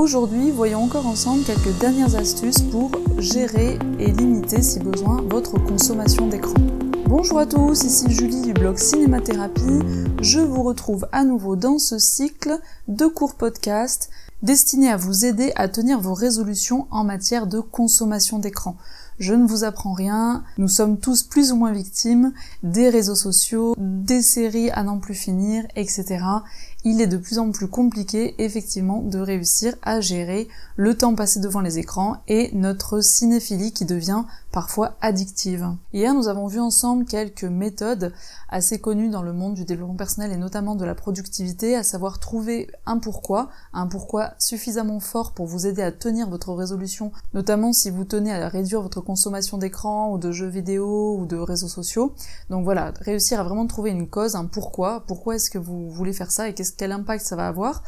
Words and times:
Aujourd'hui, 0.00 0.50
voyons 0.50 0.82
encore 0.84 1.06
ensemble 1.06 1.44
quelques 1.44 1.78
dernières 1.78 2.16
astuces 2.16 2.62
pour 2.62 2.90
gérer 3.18 3.78
et 3.98 4.10
limiter, 4.10 4.62
si 4.62 4.78
besoin, 4.78 5.20
votre 5.28 5.62
consommation 5.62 6.26
d'écran. 6.26 6.54
Bonjour 7.04 7.38
à 7.38 7.44
tous, 7.44 7.84
ici 7.84 8.06
Julie 8.08 8.40
du 8.40 8.54
blog 8.54 8.78
Cinémathérapie. 8.78 9.80
Je 10.22 10.40
vous 10.40 10.62
retrouve 10.62 11.06
à 11.12 11.22
nouveau 11.22 11.54
dans 11.54 11.78
ce 11.78 11.98
cycle 11.98 12.58
de 12.88 13.04
courts 13.08 13.34
podcasts 13.34 14.08
destinés 14.42 14.88
à 14.88 14.96
vous 14.96 15.26
aider 15.26 15.52
à 15.54 15.68
tenir 15.68 16.00
vos 16.00 16.14
résolutions 16.14 16.86
en 16.90 17.04
matière 17.04 17.46
de 17.46 17.60
consommation 17.60 18.38
d'écran. 18.38 18.78
Je 19.18 19.34
ne 19.34 19.46
vous 19.46 19.64
apprends 19.64 19.92
rien, 19.92 20.44
nous 20.56 20.68
sommes 20.68 20.98
tous 20.98 21.24
plus 21.24 21.52
ou 21.52 21.56
moins 21.56 21.72
victimes 21.72 22.32
des 22.62 22.88
réseaux 22.88 23.14
sociaux, 23.14 23.74
des 23.76 24.22
séries 24.22 24.70
à 24.70 24.82
n'en 24.82 24.98
plus 24.98 25.14
finir, 25.14 25.66
etc 25.76 26.24
il 26.84 27.00
est 27.00 27.06
de 27.06 27.16
plus 27.16 27.38
en 27.38 27.50
plus 27.50 27.68
compliqué 27.68 28.34
effectivement 28.38 29.02
de 29.02 29.18
réussir 29.18 29.74
à 29.82 30.00
gérer 30.00 30.48
le 30.76 30.96
temps 30.96 31.14
passé 31.14 31.40
devant 31.40 31.60
les 31.60 31.78
écrans 31.78 32.22
et 32.26 32.50
notre 32.54 33.00
cinéphilie 33.00 33.72
qui 33.72 33.84
devient 33.84 34.24
parfois 34.52 34.96
addictive. 35.00 35.68
Hier 35.92 36.14
nous 36.14 36.28
avons 36.28 36.46
vu 36.46 36.60
ensemble 36.60 37.04
quelques 37.04 37.44
méthodes 37.44 38.12
assez 38.48 38.80
connues 38.80 39.08
dans 39.08 39.22
le 39.22 39.32
monde 39.32 39.54
du 39.54 39.64
développement 39.64 39.94
personnel 39.94 40.32
et 40.32 40.36
notamment 40.36 40.74
de 40.74 40.84
la 40.84 40.94
productivité, 40.94 41.76
à 41.76 41.82
savoir 41.82 42.18
trouver 42.18 42.70
un 42.86 42.98
pourquoi, 42.98 43.48
un 43.72 43.86
pourquoi 43.86 44.34
suffisamment 44.38 45.00
fort 45.00 45.32
pour 45.32 45.46
vous 45.46 45.66
aider 45.66 45.82
à 45.82 45.92
tenir 45.92 46.28
votre 46.28 46.52
résolution, 46.52 47.12
notamment 47.34 47.72
si 47.72 47.90
vous 47.90 48.04
tenez 48.04 48.32
à 48.32 48.48
réduire 48.48 48.82
votre 48.82 49.00
consommation 49.00 49.58
d'écran 49.58 50.12
ou 50.12 50.18
de 50.18 50.32
jeux 50.32 50.48
vidéo 50.48 51.16
ou 51.18 51.26
de 51.26 51.36
réseaux 51.36 51.68
sociaux. 51.68 52.14
Donc 52.48 52.64
voilà, 52.64 52.92
réussir 53.00 53.40
à 53.40 53.44
vraiment 53.44 53.66
trouver 53.66 53.90
une 53.90 54.08
cause, 54.08 54.34
un 54.34 54.46
pourquoi, 54.46 55.04
pourquoi 55.06 55.36
est-ce 55.36 55.50
que 55.50 55.58
vous 55.58 55.90
voulez 55.90 56.12
faire 56.12 56.30
ça 56.30 56.48
et 56.48 56.54
qu'est-ce 56.54 56.72
quel 56.72 56.92
impact 56.92 57.24
ça 57.24 57.36
va 57.36 57.46
avoir? 57.46 57.82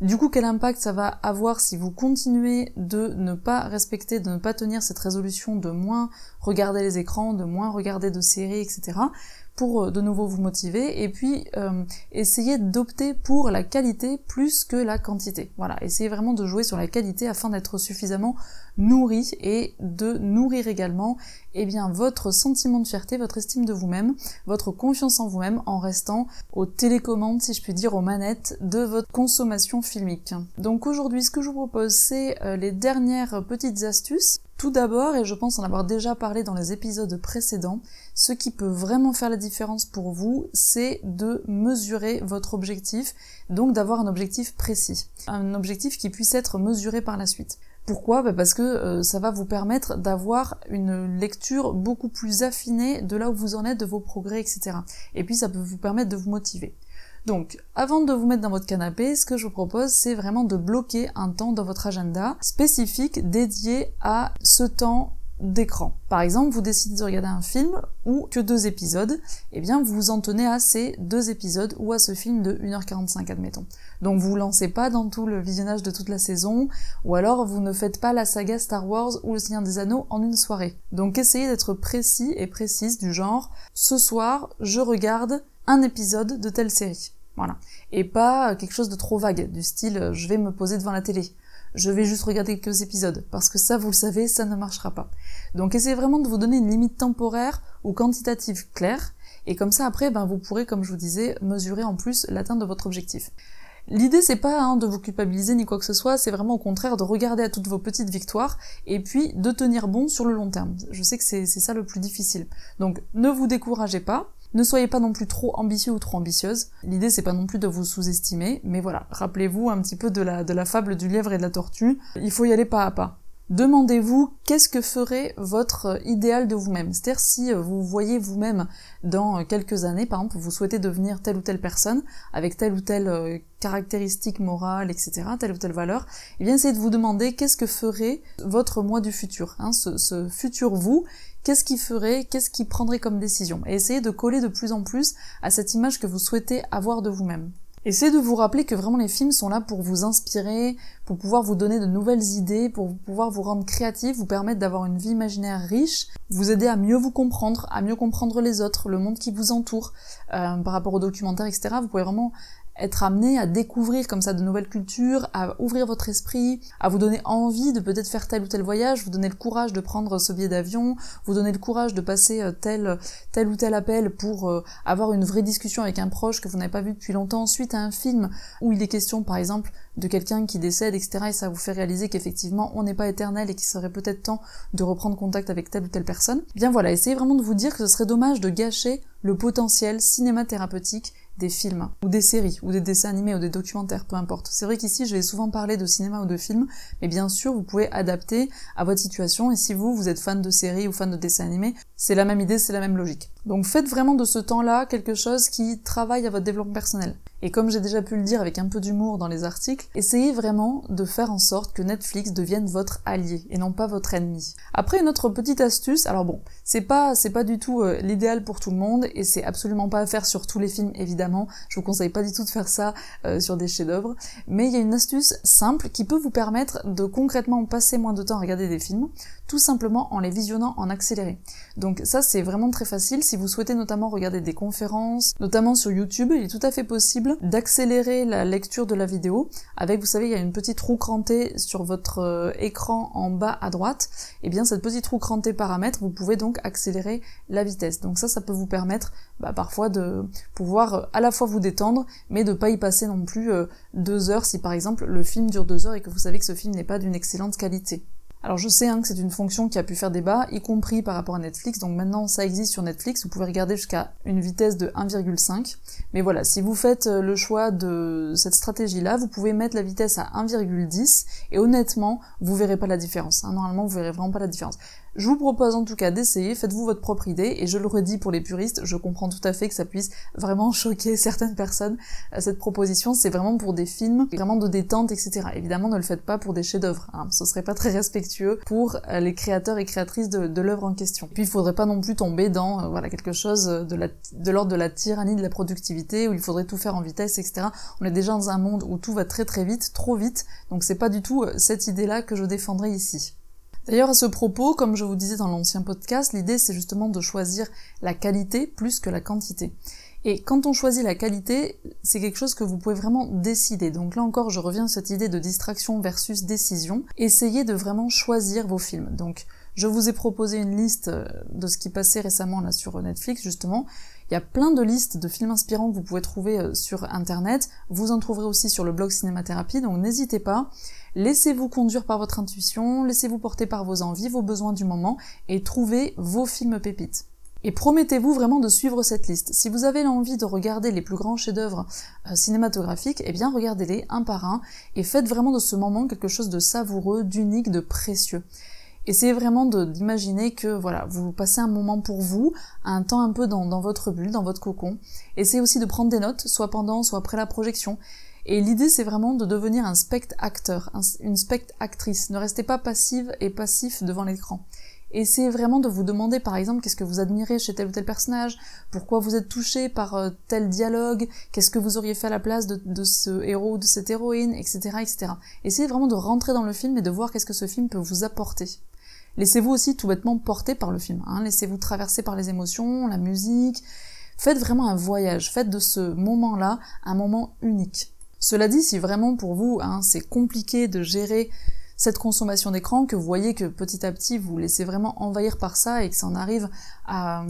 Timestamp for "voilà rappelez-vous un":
118.80-119.80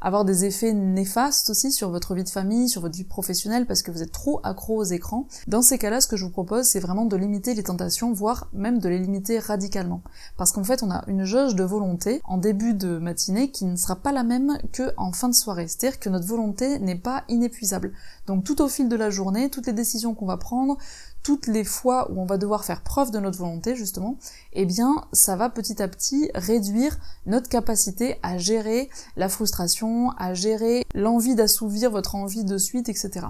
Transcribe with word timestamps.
avoir 0.00 0.24
des 0.24 0.44
effets 0.44 0.72
néfastes 0.72 1.50
aussi 1.50 1.72
sur 1.72 1.90
votre 1.90 2.14
vie 2.14 2.24
de 2.24 2.28
famille, 2.28 2.68
sur 2.68 2.80
votre 2.80 2.96
vie 2.96 3.04
professionnelle, 3.04 3.66
parce 3.66 3.82
que 3.82 3.90
vous 3.90 4.02
êtes 4.02 4.12
trop 4.12 4.40
accro 4.44 4.76
aux 4.76 4.84
écrans. 4.84 5.26
Dans 5.46 5.62
ces 5.62 5.78
cas-là, 5.78 6.00
ce 6.00 6.06
que 6.06 6.16
je 6.16 6.24
vous 6.24 6.30
propose, 6.30 6.66
c'est 6.66 6.80
vraiment 6.80 7.04
de 7.04 7.16
limiter 7.16 7.54
les 7.54 7.62
tentations, 7.62 8.12
voire 8.12 8.48
même 8.52 8.78
de 8.78 8.88
les 8.88 8.98
limiter 8.98 9.38
radicalement. 9.38 10.02
Parce 10.36 10.52
qu'en 10.52 10.64
fait, 10.64 10.82
on 10.82 10.90
a 10.90 11.04
une 11.08 11.24
jauge 11.24 11.54
de 11.54 11.64
volonté 11.64 12.20
en 12.24 12.38
début 12.38 12.74
de 12.74 12.98
matinée 12.98 13.50
qui 13.50 13.64
ne 13.64 13.76
sera 13.76 13.96
pas 13.96 14.12
la 14.12 14.22
même 14.22 14.58
que 14.72 14.92
en 14.96 15.12
fin 15.12 15.28
de 15.28 15.34
soirée. 15.34 15.68
C'est-à-dire 15.68 15.98
que 15.98 16.08
notre 16.08 16.26
volonté 16.26 16.78
n'est 16.78 16.94
pas 16.94 17.24
inépuisable. 17.28 17.92
Donc 18.26 18.44
tout 18.44 18.62
au 18.62 18.68
fil 18.68 18.88
de 18.88 18.96
la 18.96 19.10
journée, 19.10 19.50
toutes 19.50 19.66
les 19.66 19.72
décisions 19.72 20.14
qu'on 20.14 20.26
va 20.26 20.36
prendre, 20.36 20.78
toutes 21.28 21.46
les 21.46 21.64
fois 21.64 22.10
où 22.10 22.22
on 22.22 22.24
va 22.24 22.38
devoir 22.38 22.64
faire 22.64 22.80
preuve 22.80 23.10
de 23.10 23.18
notre 23.18 23.36
volonté, 23.36 23.76
justement, 23.76 24.16
eh 24.54 24.64
bien, 24.64 25.04
ça 25.12 25.36
va 25.36 25.50
petit 25.50 25.82
à 25.82 25.86
petit 25.86 26.30
réduire 26.34 26.96
notre 27.26 27.50
capacité 27.50 28.16
à 28.22 28.38
gérer 28.38 28.88
la 29.14 29.28
frustration, 29.28 30.12
à 30.12 30.32
gérer 30.32 30.86
l'envie 30.94 31.34
d'assouvir 31.34 31.90
votre 31.90 32.14
envie 32.14 32.44
de 32.44 32.56
suite, 32.56 32.88
etc. 32.88 33.26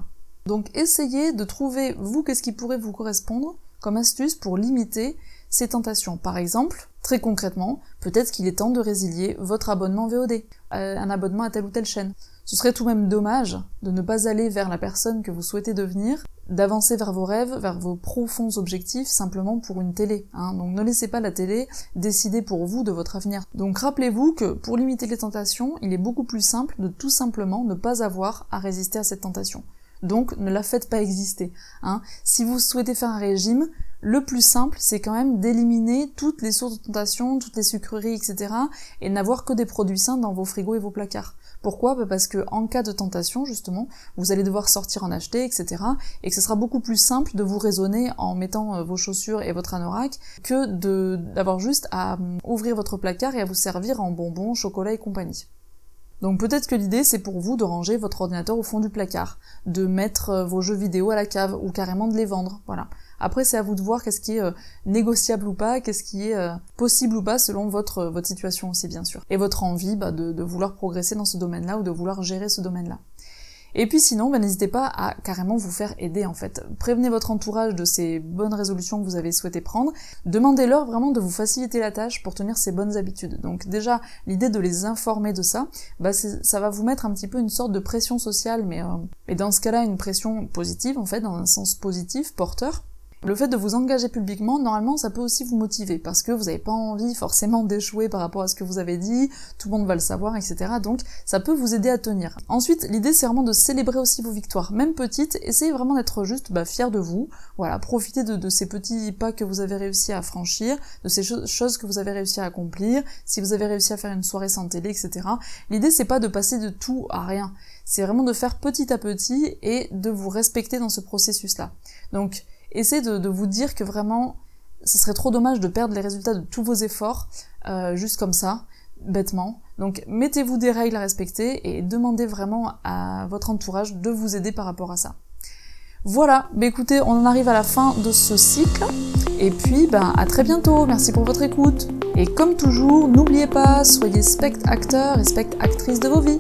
Donc, 0.47 0.71
essayez 0.77 1.33
de 1.33 1.43
trouver, 1.43 1.97
vous, 1.99 2.23
qu'est-ce 2.23 2.45
qui 2.45 2.53
pourrait 2.53 2.79
vous 2.79 2.93
correspondre 2.93 3.57
comme 3.81 3.97
astuce 3.97 4.37
pour 4.37 4.57
limiter 4.57 5.17
ces 5.51 5.69
tentations. 5.69 6.17
Par 6.17 6.37
exemple, 6.37 6.89
très 7.03 7.21
concrètement, 7.21 7.81
peut-être 8.01 8.31
qu'il 8.31 8.47
est 8.47 8.59
temps 8.59 8.71
de 8.71 8.81
résilier 8.81 9.37
votre 9.39 9.71
abonnement 9.71 10.09
VOD, 10.09 10.33
euh, 10.33 10.97
un 10.97 11.11
abonnement 11.11 11.45
à 11.45 11.51
telle 11.51 11.65
ou 11.65 11.71
telle 11.71 11.87
chaîne. 11.87 12.15
Ce 12.45 12.57
serait 12.57 12.73
tout 12.73 12.85
de 12.85 12.89
même 12.89 13.09
dommage 13.09 13.59
de 13.83 13.91
ne 13.91 14.01
pas 14.01 14.29
aller 14.29 14.49
vers 14.49 14.69
la 14.69 14.79
personne 14.79 15.23
que 15.23 15.31
vous 15.31 15.43
souhaitez 15.43 15.75
devenir, 15.75 16.25
d'avancer 16.49 16.97
vers 16.97 17.13
vos 17.13 17.25
rêves, 17.25 17.55
vers 17.59 17.79
vos 17.79 17.95
profonds 17.95 18.57
objectifs 18.57 19.09
simplement 19.09 19.59
pour 19.59 19.81
une 19.81 19.93
télé. 19.93 20.27
Hein. 20.33 20.55
Donc 20.55 20.75
ne 20.75 20.83
laissez 20.83 21.09
pas 21.09 21.21
la 21.21 21.31
télé 21.31 21.69
décider 21.95 22.41
pour 22.41 22.65
vous 22.65 22.85
de 22.85 22.93
votre 22.93 23.17
avenir. 23.17 23.45
Donc 23.55 23.79
rappelez-vous 23.79 24.33
que 24.33 24.53
pour 24.53 24.79
limiter 24.79 25.07
les 25.07 25.19
tentations, 25.19 25.75
il 25.83 25.93
est 25.93 25.99
beaucoup 25.99 26.25
plus 26.25 26.41
simple 26.41 26.75
de 26.79 26.89
tout 26.89 27.11
simplement 27.11 27.65
ne 27.65 27.75
pas 27.75 28.03
avoir 28.03 28.47
à 28.51 28.59
résister 28.59 28.99
à 28.99 29.05
cette 29.05 29.21
tentation. 29.21 29.63
Donc 30.03 30.37
ne 30.37 30.51
la 30.51 30.63
faites 30.63 30.89
pas 30.89 31.01
exister. 31.03 31.53
Hein. 31.83 32.03
Si 32.25 32.45
vous 32.45 32.59
souhaitez 32.59 32.95
faire 32.95 33.11
un 33.11 33.19
régime, 33.19 33.69
le 34.01 34.25
plus 34.25 34.43
simple, 34.43 34.79
c'est 34.81 35.01
quand 35.01 35.13
même 35.13 35.41
d'éliminer 35.41 36.13
toutes 36.15 36.41
les 36.41 36.53
sources 36.53 36.79
de 36.79 36.85
tentation, 36.85 37.41
toutes 37.41 37.57
les 37.57 37.65
sucreries, 37.65 38.15
etc. 38.15 38.55
et 39.01 39.11
n'avoir 39.11 39.45
que 39.45 39.53
des 39.53 39.67
produits 39.67 39.99
sains 39.99 40.19
dans 40.19 40.33
vos 40.33 40.45
frigos 40.45 40.77
et 40.77 40.79
vos 40.79 40.93
placards. 40.93 41.35
Pourquoi? 41.63 41.97
Bah, 41.97 42.07
Parce 42.09 42.29
que 42.29 42.45
en 42.53 42.69
cas 42.69 42.85
de 42.85 42.93
tentation, 42.93 43.45
justement, 43.45 43.89
vous 44.17 44.31
allez 44.31 44.45
devoir 44.45 44.69
sortir 44.69 45.03
en 45.03 45.11
acheter, 45.11 45.45
etc. 45.45 45.83
Et 46.23 46.29
que 46.31 46.35
ce 46.37 46.41
sera 46.41 46.55
beaucoup 46.55 46.79
plus 46.79 46.97
simple 46.97 47.35
de 47.35 47.43
vous 47.43 47.59
raisonner 47.59 48.13
en 48.19 48.37
mettant 48.37 48.77
euh, 48.77 48.85
vos 48.85 48.97
chaussures 48.97 49.43
et 49.43 49.53
votre 49.53 49.75
anorak 49.75 50.13
que 50.45 50.67
d'avoir 51.35 51.59
juste 51.59 51.89
à 51.91 52.15
hum, 52.15 52.39
ouvrir 52.45 52.77
votre 52.77 52.99
placard 52.99 53.35
et 53.35 53.41
à 53.41 53.45
vous 53.45 53.55
servir 53.55 54.01
en 54.01 54.13
bonbons, 54.13 54.55
chocolat 54.55 54.93
et 54.93 54.99
compagnie. 54.99 55.49
Donc 56.21 56.41
peut-être 56.41 56.67
que 56.67 56.75
l'idée 56.75 57.05
c'est 57.05 57.21
pour 57.21 57.39
vous 57.41 57.57
de 57.57 57.65
ranger 57.65 57.97
votre 57.97 58.21
ordinateur 58.21 58.59
au 58.59 58.63
fond 58.63 58.81
du 58.81 58.91
placard, 58.91 59.39
de 59.67 59.87
mettre 59.87 60.31
euh, 60.31 60.45
vos 60.45 60.61
jeux 60.61 60.75
vidéo 60.75 61.11
à 61.11 61.17
la 61.17 61.27
cave 61.27 61.57
ou 61.63 61.71
carrément 61.71 62.09
de 62.09 62.17
les 62.17 62.25
vendre, 62.25 62.61
voilà. 62.67 62.89
Après 63.21 63.45
c'est 63.45 63.57
à 63.57 63.63
vous 63.63 63.75
de 63.75 63.83
voir 63.83 64.03
qu'est-ce 64.03 64.21
qui 64.21 64.37
est 64.37 64.41
euh, 64.41 64.51
négociable 64.85 65.47
ou 65.47 65.55
pas, 65.55 65.81
qu'est-ce 65.81 66.03
qui 66.03 66.29
est 66.29 66.37
euh, 66.37 66.53
possible 66.77 67.17
ou 67.17 67.23
pas 67.23 67.39
selon 67.39 67.69
votre 67.69 68.13
situation 68.25 68.71
aussi 68.71 68.89
bien 68.89 69.05
sûr. 69.05 69.25
Et 69.31 69.37
votre 69.37 69.63
envie 69.63 69.97
bah, 69.97 70.11
de 70.11 70.43
vouloir 70.43 70.75
progresser 70.75 71.15
dans 71.15 71.25
ce 71.25 71.37
domaine-là 71.37 71.79
ou 71.79 71.83
de 71.83 71.91
vouloir 71.91 72.23
gérer 72.23 72.49
ce 72.49 72.61
domaine-là. 72.61 72.99
Et 73.75 73.87
puis 73.87 74.01
sinon, 74.01 74.31
bah, 74.31 74.39
n'hésitez 74.39 74.69
pas 74.69 74.87
à 74.87 75.15
carrément 75.23 75.57
vous 75.57 75.71
faire 75.71 75.95
aider 75.99 76.27
en 76.27 76.35
fait. 76.35 76.65
Prévenez 76.79 77.09
votre 77.09 77.31
entourage 77.31 77.75
de 77.75 77.85
ces 77.85 78.19
bonnes 78.19 78.55
résolutions 78.55 79.01
que 79.01 79.05
vous 79.05 79.17
avez 79.17 79.33
souhaité 79.33 79.61
prendre. 79.61 79.93
Demandez-leur 80.25 80.87
vraiment 80.87 81.11
de 81.11 81.21
vous 81.21 81.31
faciliter 81.31 81.81
la 81.81 81.93
tâche 81.93 82.23
pour 82.23 82.35
tenir 82.35 82.57
ces 82.57 82.73
bonnes 82.73 82.97
habitudes. 82.97 83.41
Donc 83.41 83.69
déjà, 83.69 84.01
l'idée 84.27 84.49
de 84.49 84.59
les 84.59 84.85
informer 84.85 85.33
de 85.33 85.43
ça, 85.43 85.69
bah 86.01 86.13
ça 86.13 86.61
va 86.61 86.71
vous 86.71 86.83
mettre 86.83 87.07
un 87.07 87.13
petit 87.13 87.29
peu 87.29 87.39
une 87.39 87.49
sorte 87.49 87.73
de 87.73 87.79
pression 87.79 88.19
sociale, 88.19 88.65
mais, 88.67 88.83
euh, 88.83 88.87
mais 89.27 89.35
dans 89.35 89.51
ce 89.51 89.61
cas-là, 89.61 89.85
une 89.85 89.97
pression 89.97 90.47
positive 90.47 90.99
en 90.99 91.07
fait, 91.07 91.21
dans 91.21 91.35
un 91.35 91.47
sens 91.47 91.75
positif, 91.75 92.35
porteur. 92.35 92.85
Le 93.25 93.35
fait 93.35 93.49
de 93.49 93.57
vous 93.57 93.75
engager 93.75 94.09
publiquement, 94.09 94.61
normalement, 94.61 94.97
ça 94.97 95.11
peut 95.11 95.21
aussi 95.21 95.43
vous 95.43 95.57
motiver 95.57 95.99
parce 95.99 96.23
que 96.23 96.31
vous 96.31 96.45
n'avez 96.45 96.59
pas 96.59 96.71
envie 96.71 97.17
forcément 97.17 97.65
d'échouer 97.65 98.09
par 98.09 98.21
rapport 98.21 98.43
à 98.43 98.49
ce 98.49 98.55
que 98.55 98.63
vous 98.63 98.79
avez 98.79 98.97
dit, 98.97 99.29
tout 99.59 99.69
le 99.69 99.77
monde 99.77 99.89
va 99.89 99.95
le 99.95 100.01
savoir, 100.01 100.37
etc. 100.37 100.75
Donc 100.81 101.01
ça 101.27 101.41
peut 101.41 101.53
vous 101.53 101.75
aider 101.75 101.91
à 101.91 101.99
tenir. 101.99 102.39
Ensuite, 102.47 102.87
l'idée 102.89 103.13
c'est 103.13 103.27
vraiment 103.27 103.43
de 103.43 103.53
célébrer 103.53 103.99
aussi 103.99 104.23
vos 104.23 104.31
victoires, 104.31 104.71
même 104.71 104.95
petites. 104.95 105.37
Essayez 105.43 105.73
vraiment 105.73 105.97
d'être 105.97 106.23
juste 106.23 106.53
bah, 106.53 106.65
fier 106.65 106.93
de 106.93 107.01
vous. 107.01 107.29
Voilà, 107.57 107.81
profitez 107.81 108.23
de, 108.23 108.49
ces 108.49 108.69
petits 108.69 109.11
pas 109.11 109.33
que 109.33 109.43
vous 109.43 109.59
avez 109.59 109.75
réussi 109.75 110.13
à 110.13 110.23
franchir, 110.23 110.77
de 111.03 111.09
ces 111.09 111.25
choses 111.25 111.77
que 111.77 111.87
vous 111.87 111.99
avez 111.99 112.13
réussi 112.13 112.39
à 112.39 112.45
accomplir. 112.45 113.03
Si 113.25 113.41
vous 113.41 113.53
avez 113.53 113.67
réussi 113.67 113.93
à 113.93 113.97
faire 113.97 114.13
une 114.13 114.23
soirée 114.23 114.49
sans 114.49 114.69
télé, 114.69 114.91
etc. 114.91 115.27
L'idée 115.71 115.91
c'est 115.91 116.05
pas 116.05 116.21
de 116.21 116.29
passer 116.29 116.59
de 116.59 116.69
tout 116.69 117.09
à 117.11 117.27
rien. 117.27 117.53
C'est 117.85 118.05
vraiment 118.05 118.23
de 118.23 118.33
faire 118.33 118.59
petit 118.59 118.93
à 118.93 118.99
petit 118.99 119.57
et 119.63 119.89
de 119.91 120.11
vous 120.11 120.29
respecter 120.29 120.79
dans 120.79 120.89
ce 120.89 121.01
processus-là. 121.01 121.73
Donc 122.13 122.45
essayez 122.73 123.03
de, 123.03 123.29
vous 123.29 123.47
dire 123.47 123.75
que 123.75 123.85
vraiment, 123.85 124.37
ce 124.85 124.99
serait 124.99 125.15
trop 125.15 125.31
dommage 125.31 125.61
de 125.61 125.69
perdre 125.69 125.95
les 125.95 126.01
résultats 126.01 126.35
de 126.35 126.41
tous 126.41 126.63
vos 126.63 126.75
efforts, 126.75 127.29
euh, 127.67 127.97
juste 127.97 128.19
comme 128.19 128.33
ça, 128.33 128.65
bêtement. 129.01 129.61
Donc 129.79 130.03
mettez-vous 130.07 130.59
des 130.59 130.71
règles 130.71 130.97
à 130.97 131.01
respecter 131.01 131.77
et 131.77 131.83
demandez 131.83 132.27
vraiment 132.27 132.75
à 132.85 133.27
votre 133.29 133.51
entourage 133.51 133.95
de 133.95 134.11
vous 134.11 134.37
aider 134.37 134.53
par 134.53 134.65
rapport 134.65 134.91
à 134.91 134.97
ça. 134.97 135.15
Voilà, 136.05 136.49
bah 136.55 136.67
écoutez, 136.67 137.01
on 137.01 137.11
en 137.11 137.25
arrive 137.27 137.49
à 137.49 137.53
la 137.53 137.65
fin 137.65 137.95
de 138.05 138.13
ce 138.13 138.37
cycle. 138.37 138.85
Et 139.41 139.51
puis, 139.51 139.87
bah, 139.87 140.13
à 140.17 140.27
très 140.27 140.43
bientôt. 140.43 140.87
Merci 140.87 141.13
pour 141.13 141.25
votre 141.25 141.43
écoute. 141.43 141.89
Et 142.17 142.27
comme 142.27 142.57
toujours, 142.57 143.09
n'oubliez 143.09 143.47
pas, 143.47 143.85
soyez 143.85 144.23
spect 144.23 144.67
acteur 144.67 145.19
et 145.19 145.25
spect 145.25 145.57
actrice 145.61 146.01
de 146.01 146.09
vos 146.09 146.21
vies. 146.21 146.39